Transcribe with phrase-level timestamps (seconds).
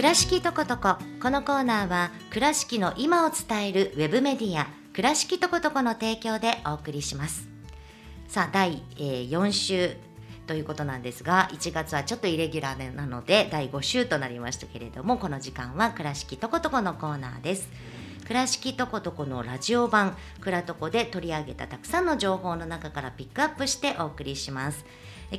[0.00, 7.50] 倉敷とことここのコーナーは倉敷の今を伝えるウェブメディア倉敷とことこの提供でお送りします。
[8.26, 9.90] さあ第、えー、4週
[10.46, 17.68] ということなんですが1月はちょっとイレギュラーなので第5週となりましたけれどもこの時間は倉敷とことこのコーナーです。
[18.30, 24.84] 倉敷とことこのラジオ版くらとこで取り上げたたくさんの情報の中からピックアップしてお送りします。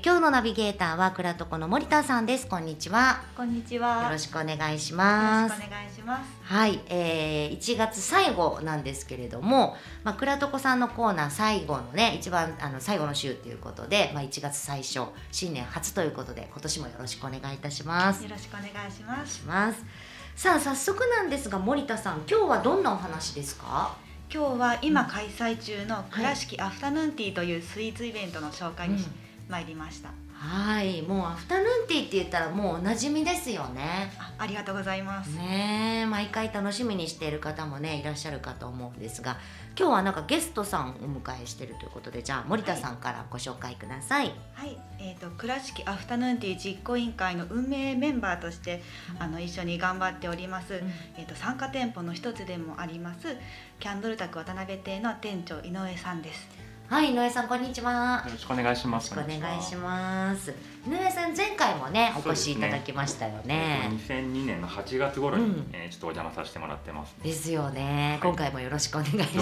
[0.04, 2.48] 今日のナビゲーターは倉とこの森田さんです。
[2.48, 3.22] こんにちは。
[3.38, 4.04] こんにちは。
[4.04, 5.54] よろしくお願いします。
[5.54, 6.54] よろしくお願いします。
[6.54, 18.22] はい、えー、1月最後なんですけれども、まあ、倉とこさんのコーナー最後のね一番あの最後の週ということで、まあ、1月最初新年初ということで今年もよろしくお願いいたします。
[18.22, 19.36] よろしくお願いします。
[19.36, 20.11] します
[20.42, 23.96] さあ早速なんですが森田さん今日はどんなお話ですか？
[24.34, 29.06] 今日は今開催中の倉敷アフタヌーンティーというスイーツイベントの紹介に、うん。
[29.48, 30.10] 参りました
[30.44, 34.12] はいもうアフタヌーンティーって言ったらもうおなじみですよね。
[34.18, 35.36] あありがとうございます。
[35.36, 39.38] ね毎回楽しみにしている方もねいらっしゃるかと思うんですが
[39.78, 44.34] 今日はなんかゲストさんをお迎えしてるということでじゃあ森田さんからご紹介ください。
[44.56, 48.82] はい、えーと、倉敷アフタヌーンティー実行委員会の運営メンバーとして、
[49.18, 50.80] うん、あの一緒に頑張っております、うん、
[51.18, 53.38] えーと、参加店舗の一つでもあります
[53.80, 56.61] キャンドル宅渡辺亭の店長井上さんです
[56.92, 58.22] はい、井上さんこんにちは。
[58.26, 59.14] よろしくお願いします。
[59.14, 60.54] お願いします。
[60.86, 63.88] 井上さん前回もねお越しいただきましたよね。
[63.88, 69.38] ね2002年の8月頃に、うん、えー、ちょっとお邪魔させてもらってます、ね、ですよね、はい、今回もよろしくお願いし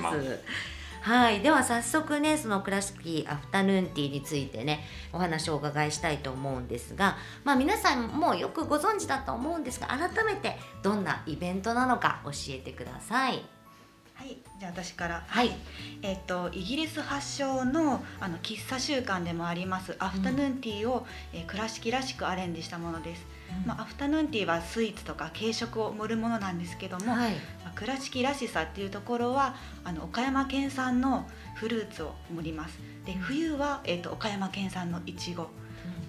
[0.00, 0.40] ます。
[1.02, 13.53] はい、では早速ねそのクラシックアフタヌーンティーについてねお話をお伺いしたいと思うんですが、まあ、皆さんもよくご存知だと思うんですが改めてどんなイベントなのか教えてください。
[14.24, 15.22] はいじゃあ私から。
[15.26, 15.50] はい。
[16.00, 19.94] えっ、ー、とイギリス発祥のあの喫茶習慣でもあります。
[19.98, 23.26] アフタヌーンティーを、うん、えー、倉敷らしくアレンジしたものです、
[23.62, 32.78] うん、まあ、アフタヌーンティーはスイーツとか軽食を盛るものなんですけども、はい、まあ、倉敷らしさっていうところはあの岡山県産のフルーツを盛ります。
[33.04, 35.48] で冬は、えーと、岡山県産のいちご。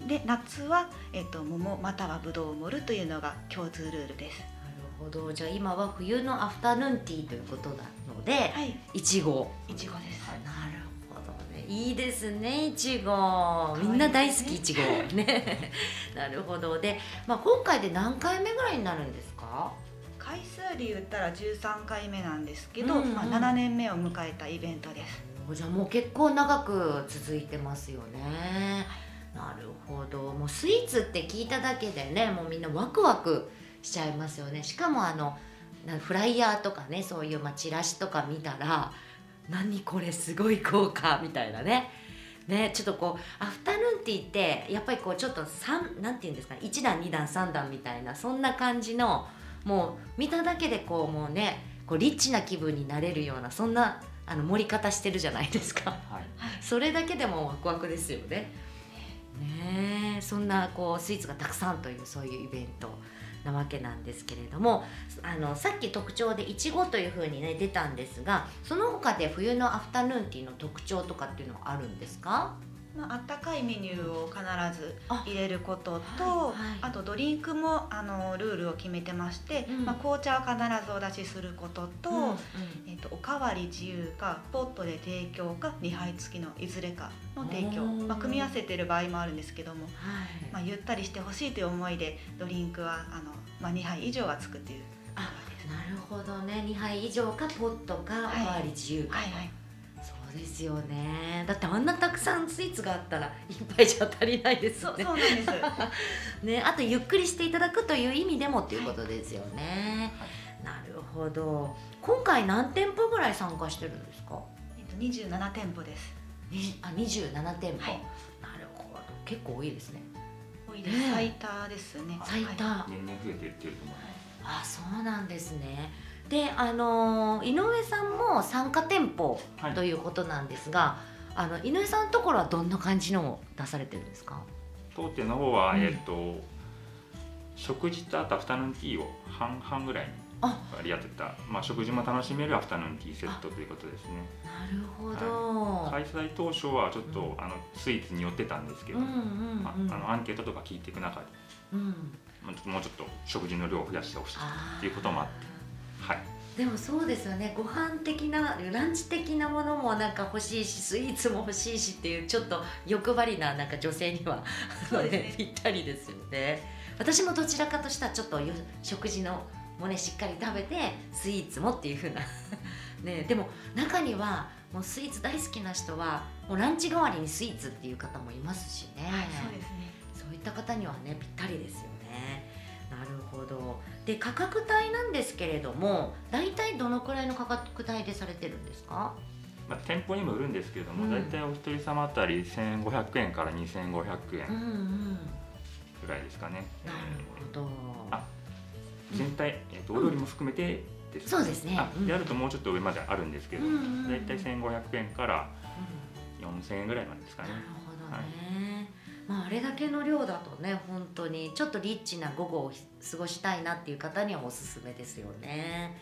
[0.08, 4.56] で夏は、えーと桃またはぶどうを盛るというのが共通ルールです。
[5.00, 5.32] ほど。
[5.32, 7.84] じゃあ今は冬のアフタヌーンティーということな
[8.16, 11.66] ので、はい、いちごいちごです、はい、なるほどね。
[11.68, 14.82] いいですねいちごみんな大好きいちご
[15.16, 15.72] ね。
[16.16, 16.80] なるほど。
[16.80, 19.72] で、まあ、今回で何回目ぐらいになるんですか？
[20.18, 25.24] 回数で言ったら13回目なんですけど、うんうん、まあ、7年目を迎えたイベントです。
[25.54, 28.88] じゃあもう結構長く続いてますよね。
[29.36, 30.34] なるほど。
[30.34, 33.52] もうスイーツって聞いただけでねもうみんなワクワク
[33.84, 34.64] しちゃいますよね。
[34.64, 35.38] しかもあの
[36.00, 38.92] フライヤーとかねそういうまあチラシとか見たら
[39.50, 41.90] 何これすごい効果みたいなね。
[42.48, 49.28] ねちょっとこうアフタヌーンティーってやっぱりこうちょっと3なんて言うんですか1段2段3段みたいなそんな感じの
[49.64, 56.24] もう見ただけでこうもうねこうリッチな気分になれるようなそんなあの盛り方してるじゃないですか、はい、
[56.62, 58.52] それだけでもワクワクですよね。
[59.40, 62.90] ねそんなこうスイーツがたくさんというそういうイベント
[63.46, 64.84] なわけなんですけれども
[65.24, 72.56] あのさっき特徴でいちごというふうにね出たんですがその他で冬のアフタヌーンティーの特徴とかっていうのはあるんですか？
[72.98, 74.40] まあったかいメニューを必
[74.80, 74.96] ず
[75.26, 82.38] 入れることとあはいはい、あとドリンクもあのルールを決めてまして、うん、まあ、紅茶を必ずお出しすることとうんうん、
[82.88, 93.32] えーと、おかわり自由かポットで提供か2杯付きのいずれかの提供、まあ、組み合わせてる場合もあるんですけども、はい、まあ、ゆったりしてほしいという思いでドリンクはあの、
[93.62, 94.82] まあ、2杯以上は作っている
[95.16, 95.32] あ
[95.68, 96.64] なるほどね。
[96.68, 99.52] 2杯以上かポットかおかわり自由か、はいはいはい
[100.36, 101.44] ですよね。
[101.48, 104.92] だってあんなたくさんスイーツがあったら一杯じゃ足りないですね。
[104.98, 105.48] そうなんです。
[106.46, 110.26] ねあとゆっくりしていただくという意味でもっていうことですよね、は
[110.62, 111.76] い、なるほど。
[112.02, 114.42] 今回何店舗ぐらい参加してるんですか？
[114.78, 116.14] えっと27店舗です。
[116.82, 118.02] あ27店舗、はい、
[118.42, 119.00] なるほど。
[119.26, 120.02] 結構多いですね。
[120.68, 122.20] 多いです、ね、最多ですね。
[122.24, 124.80] 最多、はい、年々増えていってると思います。
[124.82, 125.92] あそうなんですね
[126.30, 129.40] であの井上さんも参加店舗
[129.76, 130.98] ということなんですが、
[131.36, 134.42] はい、あの井上さんのところはどんな感じのを出されてるんですか？
[134.96, 136.42] 当店の方は、うん、えっと
[137.56, 140.12] 食事とあとアフタヌーンティーを半々ぐらいに
[140.76, 144.28] 割り当てたまあ、食事も楽しめるアフタヌーンティーセットということですね。
[144.44, 151.26] なるほど、はい、開催当初はちょっと、うん、あのスイーツに寄ってたんですけど、うんうんうんまあ、あのアンケートとか聞いていく中で、
[151.74, 151.82] うん、
[152.72, 154.38] もうちょっと食事の量を増やしてほしい
[154.80, 155.55] ということもあって
[156.00, 156.36] はい。
[156.58, 157.54] でもそうですよね。
[157.56, 164.44] ご飯的なランチ的なものもなんか欲しいしスイーツも欲しいしっていうちょっと欲張りななんか女性には、
[165.12, 166.62] ね、 ぴったりですよね。
[166.98, 168.40] 私もどちらかとしたらちょっと
[168.82, 169.46] 食事の
[169.78, 172.22] もねしっかり食べてスイーツもっていう風な
[173.04, 173.24] ね。
[173.24, 179.12] でも中にはもうスイーツ大好きな人はもうランチ代わりにスイーツっていう方もいますしね、はい、
[179.44, 179.92] そうですね。
[180.14, 181.95] そういった方にはねぴったりですよね
[183.00, 189.14] なるほどで価格帯なんですけれども大体どのくらいの価格帯でされてるんですか？
[189.68, 195.20] まあ、店舗にもよるんですけれども、うん、大体お一人様あたり1500円から2500円
[196.06, 196.68] ぐらいですかね。
[196.86, 196.98] なる
[197.52, 197.68] ほど。
[198.12, 198.24] あ
[199.14, 201.78] 全体、えーと、お料理も含めてです、ね、そうですね。
[201.80, 203.64] あであるともうちょっと上まであるんですけど、
[204.08, 205.50] 大体1500円から
[206.42, 207.50] 4000円ぐらいまでですかね。
[207.50, 208.14] なるほどね。
[208.14, 208.26] はい、
[209.28, 212.72] まあ、あれだけの量だとね本当にちょっとリッチな午後を
[213.12, 215.98] 過ごしたいなっていう方にはおすすめですよね。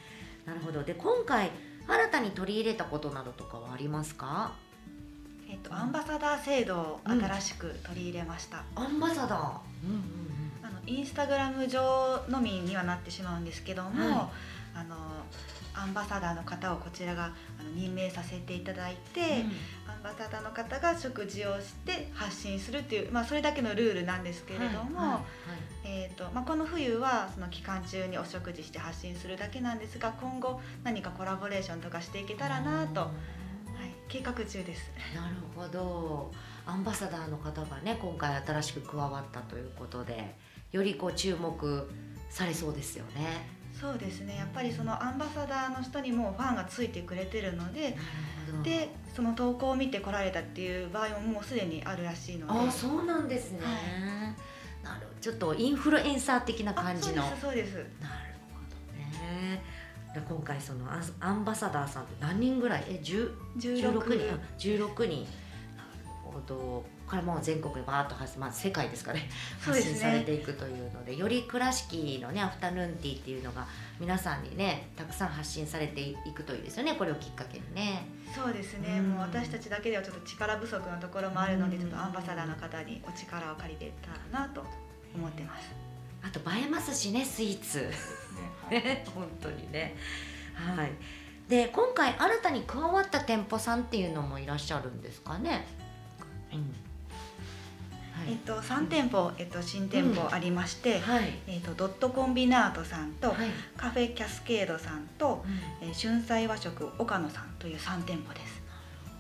[0.45, 0.83] なるほど。
[0.83, 1.51] で今回
[1.87, 4.53] 新たに取り入れたことなどとかはありますか？
[5.49, 10.03] えっと、アンバサダー制度を新しく取り入れました、うん、アンバサダー、うんうんうん、
[10.63, 14.29] あのインスタグラム上のみにはなってしまうんですけども、はい、
[14.75, 14.95] あの
[15.75, 17.33] アンバサダーの方をこちらが
[17.75, 19.27] 任命させていただいて、うん、
[19.91, 25.21] アンバサダーの方が食事をして発信するっていう、まあ、それだけのルールなんですけれども、はいはい、
[25.85, 33.11] えーとまあ、この冬はその期間中にお食事して発信するだけなんですが今後何かコラボレーションとかしていけたらなと、はい、
[34.07, 34.91] 計画中です。
[35.15, 36.31] なるほど
[36.65, 40.35] アンバサダーの方がね今回新しく加わったということで
[40.71, 41.89] よりこう注目
[42.29, 43.62] されそうですよね。
[43.83, 44.37] そうですね。
[44.37, 47.97] やっぱりそのアンバサダーの人にもファンがついてくれてるので
[48.63, 52.67] でその投稿を見て来られたっていう場合ももうすでにあるらしいので。
[52.69, 57.23] あそうなんですね、はい、なるちょっとインフルエンサー的な感じの。
[57.41, 57.85] そうですなる
[58.53, 59.61] ほどね。
[60.15, 60.85] 今回その
[61.19, 62.85] アンバサダーさんって何人ぐらい？
[62.87, 64.77] え16人。
[64.77, 65.27] 16人。
[66.23, 69.29] ほどからもう全国でバーッと発、まあ、世界ですかね
[69.59, 73.67] 発信されていくというのでより倉敷のねアフタヌーンティーっていうのが
[73.99, 78.07] 皆さんにねたくさん発信されていくといいですよねこれをきっかけにね。
[78.33, 84.63] そうですね、うん、もう私たちだけではちょっと力不足のところもあるので、うん、ちょっとアンバサダーの方にお力を借りれたらなと
[85.15, 85.69] 思ってます。
[86.23, 87.91] あと映えますしねスイーツ。
[88.71, 89.95] ね、 本当にね。
[90.55, 90.91] はい。
[91.49, 95.67] で今回新たに加わった店舗さんっていうのもいらっしゃるんですかね。
[98.27, 103.37] えっと、3店舗、えっと、新店舗ありまして、はい、えっと、ドットコンビナートさんと、はい、
[103.77, 105.43] カフェキャスケードさんと、
[105.81, 108.61] うん、えー、春菜和食岡野さんという3店舗です。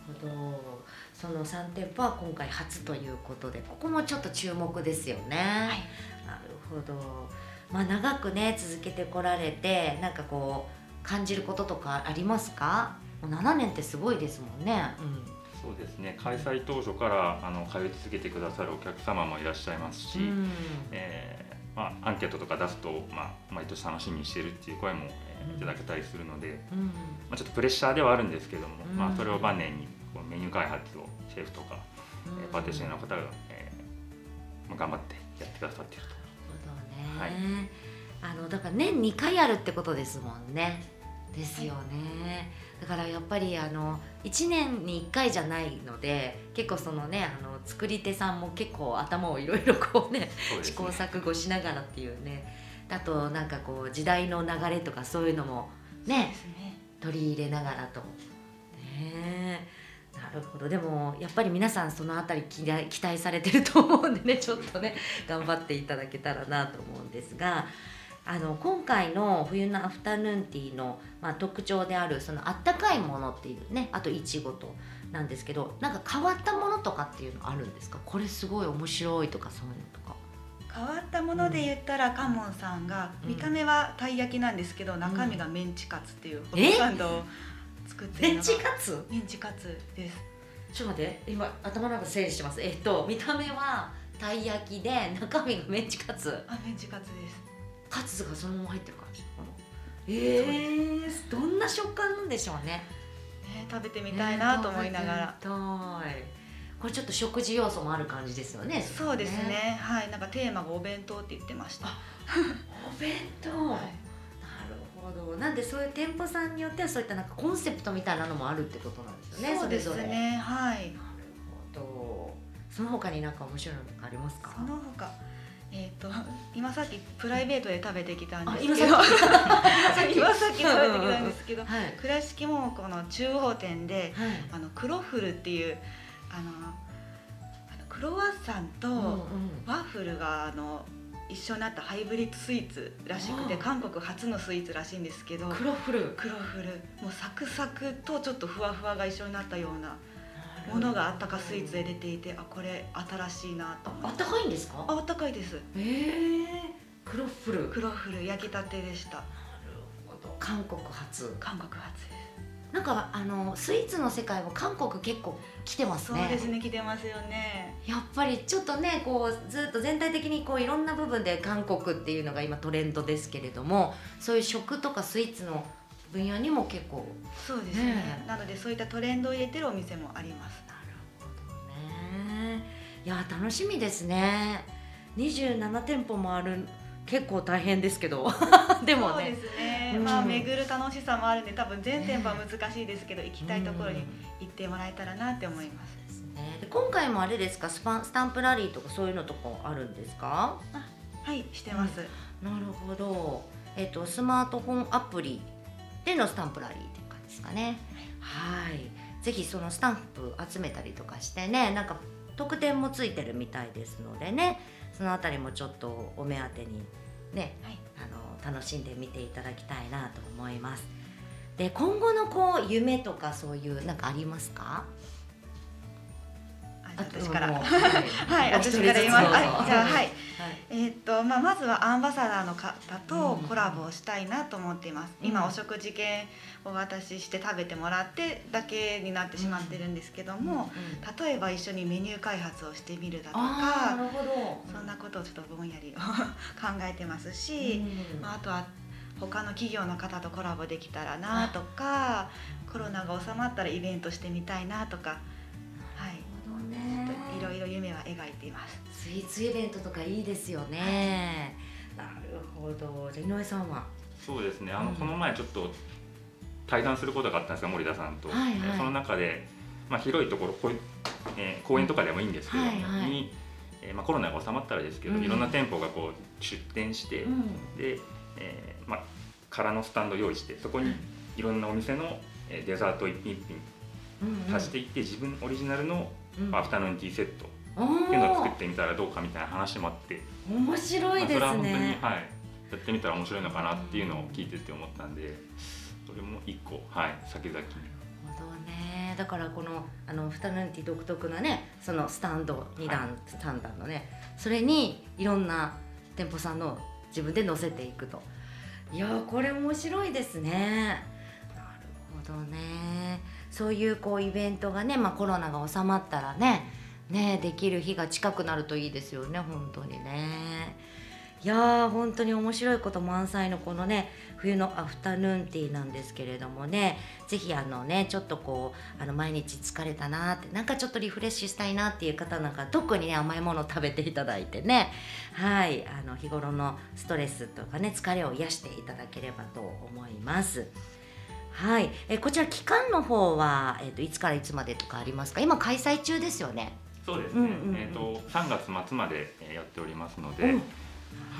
[0.07, 0.83] なるほど。
[1.13, 5.37] その3店舗は今回初ということでここもちょっと注目ですよね。
[5.37, 7.29] はい、なるほど、
[7.71, 12.97] まあ、長くね続けてこられてなんかこう感じることとかありますか？
[13.21, 14.95] もう7年ってすごいですもんね。
[14.99, 15.32] うん
[15.63, 16.17] そうですね。
[16.21, 20.51] 開催当初からあの通い続けてくださるお客様もいらっしゃいますし、うん、
[20.91, 26.91] えー、まあ、アンケートとか出すと、まあ、毎年楽しみにしてるっていう声も、えー、いただけたりするので、うん、ま
[27.31, 31.77] あ、ちょっとプレッシャーではあるんですけども、うん、まあ、それを晩年にこうメニュー開発をシェフとか、
[32.27, 33.15] うん、パティシエの方が、
[33.49, 36.09] えー、頑張ってやってくださっていると。
[36.67, 37.69] なるほどね、
[38.21, 40.92] はい、あのだから年2回やるってことですもんね。
[41.35, 42.51] ですよね。
[42.79, 50.31] だからやっぱりあの1年に1回じゃないので結構そのねあの作り手さんも結構頭をいろいろこうね、ね、
[50.61, 52.61] 試行錯誤しながらっていうね。
[52.89, 55.69] あとなんかこう時代の流れとかそういうのも
[56.05, 58.01] ね、ね、取り入れながらと。
[58.99, 59.67] ね。
[60.13, 60.69] なるほど。
[60.69, 64.95] でもやっぱり皆さんその辺り期待期待されてると思うんでねちょっとね
[65.27, 67.65] 頑張っていただけたらなと思うんですが
[68.25, 74.73] あの今回の冬のアフタヌーンティーの、まあ、特徴であるそのあったかいものっていうねあといちごと
[75.11, 77.99] なんですけどなんか変わったものとかっていうのあるんですか？
[78.05, 80.15] これすごい面白いとかそういうのとか。
[80.73, 87.23] 変わったもので言ったら、うん、カモンさんが見た目はたい焼きなんですけど、うん、中身がメンチカツっていうホットサンドを
[87.85, 89.05] 作ってメンチカツ？
[89.11, 90.17] メンチカツです。
[90.73, 92.61] ちょっと待って今頭の中整理してます。
[92.61, 94.89] えっと見た目はたい焼きで
[95.19, 96.43] 中身がメンチカツ。
[96.47, 97.52] あメンチカツです
[97.93, 99.23] カツがそのまま入ってる感じ
[100.07, 102.83] ええー、どんな食感なんでしょうね。
[103.43, 108.81] ね食べてみたいなと思いながら、えー、これちょっと食事要素もある感じですよね。
[108.81, 109.77] そうですね。
[109.79, 110.09] はい。
[110.09, 111.87] なんかテーマがお弁当って言ってました。
[111.87, 113.79] お弁当、はい、なる
[114.95, 115.37] ほど。
[115.37, 119.59] なんでそういう店舗さんによってはそういったなんかコンセプトみたいなのもあるってことなんですよね。
[119.59, 120.41] そうですね。
[120.43, 120.77] はい。
[120.77, 120.99] なる
[121.73, 122.35] ほど。
[122.71, 124.51] その他になんか面白いのありますか？
[124.57, 125.09] その他
[125.75, 126.07] えーと、
[126.53, 128.75] 今さっきプライベートで食べてきたんですけど。
[128.85, 130.61] 今さっき。
[130.61, 135.77] 食べてきたんですけど、はい、倉敷もこの中央店で、はい、あのクロフルっていう
[136.29, 136.51] あの
[137.89, 139.27] クロワッサンと
[139.65, 140.85] ワッフルがあの
[141.27, 145.47] 一緒になったハイブリッドスイーツらしくて韓国初のスイーツらしいんですけど。
[145.47, 146.69] クロッフルクロッフル
[147.01, 149.95] もうサクサクとちょっとふわふわが一緒になったような
[150.71, 154.07] ものがあったかスイーツで出ていてあこれ新しいなと思って。
[154.07, 154.85] あったかいんですか？
[154.87, 155.59] あったかいです。
[155.77, 156.45] ええ
[157.05, 157.63] クロッフル。
[157.65, 159.23] クロッフル焼きたてでした。
[160.39, 162.13] 韓国初韓国初です。
[162.71, 166.19] なんかあのスイーツの世界も韓国結構来てますね。
[166.21, 167.75] そうですね来てますよね。
[167.85, 175.63] やっぱりちょっとねこうずっと全体的にこういろんな部分で韓国っていうのが今トレンドですけれどもそういう食とかスイーツの
[176.13, 177.05] 分野にも結構
[177.45, 177.95] そうですね。
[177.95, 178.23] ね。
[178.27, 180.63] なのでそういったトレンドを入れてるお店もあります。
[180.67, 180.79] なる
[181.19, 182.63] ほどね。
[183.05, 184.63] いや楽しみですね。
[185.17, 186.65] 27店舗もある
[187.05, 188.31] 結構大変ですけど。
[188.85, 189.13] でもね。
[189.13, 190.03] そうですね、うん。
[190.05, 194.03] まあ巡る楽しさもあるんで多分全店舗は難しいですけど、行きたいところに
[194.39, 196.57] 行ってもらえたらなって思います、ですね。
[196.61, 197.69] で今回もあれですか？
[197.69, 200.57] スパンスタンプラリーとかそういうのとかあるんですか？
[201.23, 201.97] はいしてます、
[202.41, 203.43] なるほど。
[203.75, 205.41] えっ、とスマートフォンアプリ
[206.05, 207.79] でのスタンプラリーっていう感じですかね。
[208.19, 208.89] はい。
[209.23, 211.97] ぜひそのスタンプ集めたりとかしてねなんか
[212.35, 214.59] 特典もついてるみたいですのでね
[214.97, 216.83] そのあたりもちょっとお目当てに
[217.33, 217.77] ね、はい。
[217.95, 220.83] あの楽しんで見ていただきたいなと思います。
[221.57, 224.63] で今後のこう夢とかそういうなんかありますか？
[224.65, 224.83] あ
[226.97, 227.51] 私から。
[227.51, 229.25] ははいい、私から言います。
[229.25, 230.09] じゃあ、はい、はい。
[230.69, 232.73] えーっと、まあ、まずはアンバサダーの方
[233.07, 233.47] とうん。
[233.47, 235.13] コラボをしたいなと思っています。
[235.21, 235.27] うん。
[235.27, 236.23] 今お食事券
[236.65, 241.25] をお渡しして食べてもらってだけになってしまってるんですけども、うん。
[241.25, 243.97] 例えば一緒にメニュー開発をしてみるだとか
[244.71, 246.01] そんなことをちょっとぼんやり考
[246.81, 247.83] えてますし、
[248.15, 248.21] うん。
[248.21, 248.65] まあ、あとは
[249.19, 252.29] 他の企業の方とコラボできたらなとか
[252.71, 255.19] コロナが収まったらイベントしてみたいなとか、
[257.43, 258.79] ろいろ夢は描いています。
[258.91, 261.55] スイーツイベントとかいいですよね。
[261.95, 263.11] なるほど。
[263.11, 263.85] じゃあ井上さんは？
[264.25, 264.71] そうですね。
[264.71, 264.95] あの、うん。
[264.95, 265.71] この前ちょっと
[266.65, 268.53] 対談することがあったんですが森田さんと、はいはい。
[268.55, 269.47] えーその中で、
[269.89, 270.79] まあ、広いところこういう、
[271.37, 273.09] えー公園とかでもいいんですけども、はいはい。
[273.09, 273.31] に、
[273.81, 275.23] えーまあ、コロナが収まったらですけど、うん。
[275.23, 277.25] いろんな店舗がこう出店して、
[277.77, 277.99] で、
[278.37, 279.03] えーまあ、
[279.49, 280.93] 空のスタンドを用意してそこに
[281.37, 282.17] いろんなお店の、
[282.49, 286.09] えーデザート一品一品足していって、自分オリジナルの、
[286.39, 291.97] うんアフタヌーンティーセットおっていうのを作っーてみたらどうかみたいな話もあって、面白いまあ、ですそれは本当に、ね。
[292.01, 295.35] はい、やってみたら面白いのかなっていうのを聞いてて思ったんで
[296.05, 297.65] それも一個、はい、先々に。
[298.25, 299.15] なるほどね。
[299.17, 303.09] だからこのあのアフタヌーンティー独特なね、そのスタンド二段、はい
[303.41, 305.73] 三段のね、それにいろんな
[306.15, 306.77] 店舗さんの
[307.09, 308.21] 自分で載せていくと。
[308.91, 311.03] いやーこれ面白いですね。
[311.55, 311.67] なる
[312.27, 313.19] ほどね。
[313.53, 316.63] そういうこうイベントがね、まあコロナが収まったらね、
[317.11, 320.75] ねできる日が近くなるといいですよね本当にね。
[321.43, 334.89] いやー本当に面白いこと満載のこのね冬のアフタヌーンティーなんですけれどもねぜひあのねちょっとこうあの毎日疲れたなってなんかちょっとリフレッシュしたいなっていう方なんか特にね甘いもの食べていただいてね
[335.33, 340.67] はいあの日頃のストレスとかね疲れを癒していただければと思います。
[341.53, 345.41] はい、えこちら期間の方は、えっといつからいつまでとかありますか？
[345.41, 346.77] 今開催中ですよね。
[347.05, 347.75] そうですね、うんうんうん。
[347.75, 350.61] えー、と3月末までえーやっておりますので、うんはい。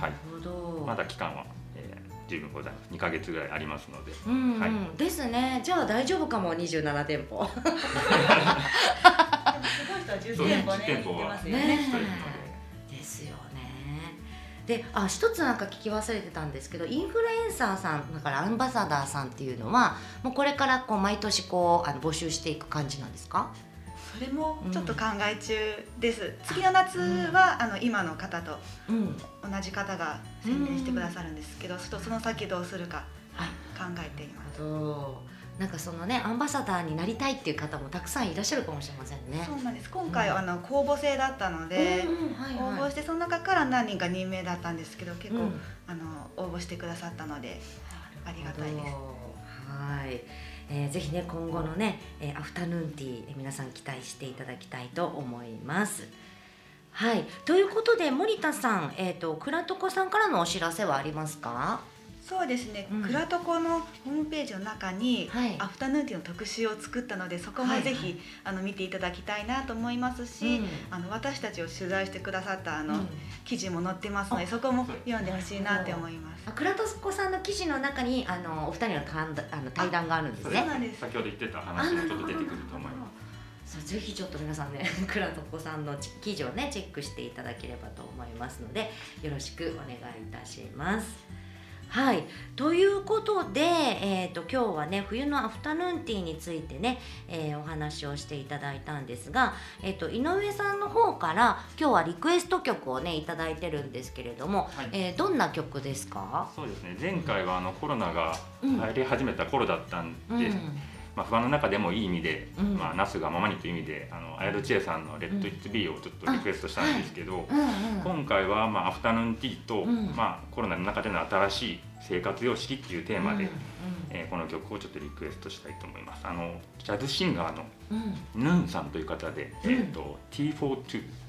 [0.02, 0.84] なるほど。
[0.86, 2.88] まだ期間は、えー十分ございます。
[2.94, 4.12] 2か月ぐらいありますので。
[4.28, 4.60] うんうん。
[4.60, 4.72] はい。
[4.98, 5.62] ですね。
[5.64, 7.44] じゃあ大丈夫かも27店舗。
[7.64, 7.92] でもす
[9.92, 10.84] ごい人は10そう店舗ね。
[10.84, 11.68] 10店舗は行ってますよね。
[11.68, 11.78] ね。
[12.92, 13.53] ですよね
[14.66, 23.52] であ一つなんか聞き忘れてたんですけどインフルエンサーさんだからアンバサダーさんっていうのはもうこれからこう毎年こうあの募集していく感じなんですか？
[24.14, 25.56] それもちょっと考え中
[26.00, 26.36] です。
[26.46, 29.18] 次の夏はあの今の方とうん。
[29.18, 33.04] 同じ方が宣伝してくださるんですけど、ちょっとその先どうするか
[33.34, 33.48] はい。
[33.78, 34.62] 考えています。
[35.60, 39.44] なんかそのねアンバサダーになりたいっていう方もたくさんいらっしゃるかもしれませんね。
[39.48, 39.90] そうなんです。
[39.90, 42.06] 今回、うんあの公募制だったので、
[42.60, 47.62] 応募してその中から何人か任命だったんですけど、結構、うんあの応募してくださったので、
[48.26, 48.84] ありがたいです。
[49.70, 50.22] はい、
[50.70, 56.08] えーぜひね今後のね、えーアフタヌーンティー、えー皆さん期待していただきたいと思います。
[56.92, 61.82] はい、ということで森田さん、えっ、と倉床さんからのお知らせはありますか？
[62.26, 62.88] そうですね。
[62.90, 73.08] うんクラトコのホームページの中に、はいアフタヌーンティーの特集を作ったので、そこもぜひ、はいあの見ていただきたいなと思いますし、うんあの私たちを取材してくださったあの、うん
[73.44, 76.44] 記事も載ってますので、そこも読んでほしいなって思います。
[76.48, 80.68] あ倉床さんの記事の中にあのお二人の対談あの対談があるんですねそう。
[80.68, 83.08] なんです先ほど言ってた話もちょっと出てくると思いま
[83.68, 83.86] す。
[83.86, 89.98] ぜひちょっと皆さんね 倉床さんの記事をねチェックしていただければと思いますのでよろしくお願いい
[90.32, 91.33] たします。
[91.94, 92.24] はい。
[92.56, 106.50] ということで、えーと、今日はね冬のアフタヌーンティーについてね、えー、お話をしていただいたんですが、えーと、井上さんの方から今日はリクエスト曲をね頂いてるんですけれども、はい、えー、どんな曲ですか？
[106.56, 106.98] そうですね。
[107.00, 110.80] 前回はあのコロナが入り始めた頃だったんで、うんうん
[111.16, 123.50] まあ、不安の中でもいい意味で、うん、まあ、なすがままにという意味であの綾戸千恵さんの「レッド・イッツ・ビー」をちょっとリクエストしたんですけど、うんはい今回は、まあ、アフタヌーンティーと、うん、まあ、コロナの中での新しい生活様式っていうテーマで、うん、
[124.10, 126.28] えー、この曲をちょっとリクエストしたいと思います。
[126.28, 127.66] あのジャズシンガーの
[128.36, 130.84] ヌーンさんという方で「えーと、T42」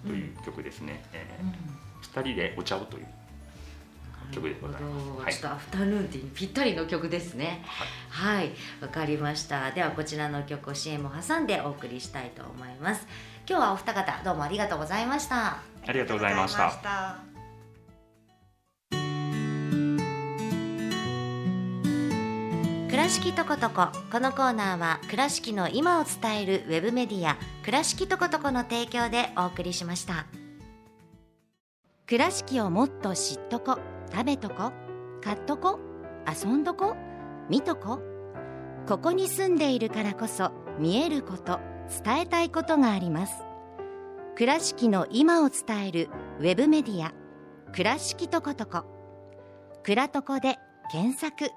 [0.06, 1.04] という曲ですね。
[1.12, 3.06] えー、2人でお茶をという
[4.32, 5.40] 曲でございます。
[5.40, 7.64] ちょっとアフタヌーンティーにぴったりの曲ですね。
[8.10, 8.52] はい、わ、
[8.82, 9.70] はい、かりました。
[9.70, 13.06] ではこちらの曲を CM を挟んでお送りしたいと思います。
[13.48, 15.58] 今日はお二方どうもありがとうございました。
[15.86, 17.34] ありがとうございました。
[23.04, 30.26] 倉敷とことここのコーナーは倉敷の今を伝えるウェブメディア倉敷とことこの提供でお送りしました
[32.06, 33.78] 倉敷をもっと知っとこ
[34.14, 34.72] 食べとこ
[35.22, 35.80] 買っとこ
[36.26, 36.94] 遊んどこ
[37.50, 38.00] 見とこ。
[38.86, 41.58] ここに住んでいるからこそ見えること
[42.04, 43.42] 伝えたいことがあります。
[44.36, 47.12] 倉敷の今を伝えるウェブメディア
[47.74, 48.84] 「倉敷とことこ」
[49.82, 50.58] 「倉とこ」で
[50.92, 51.50] 検索。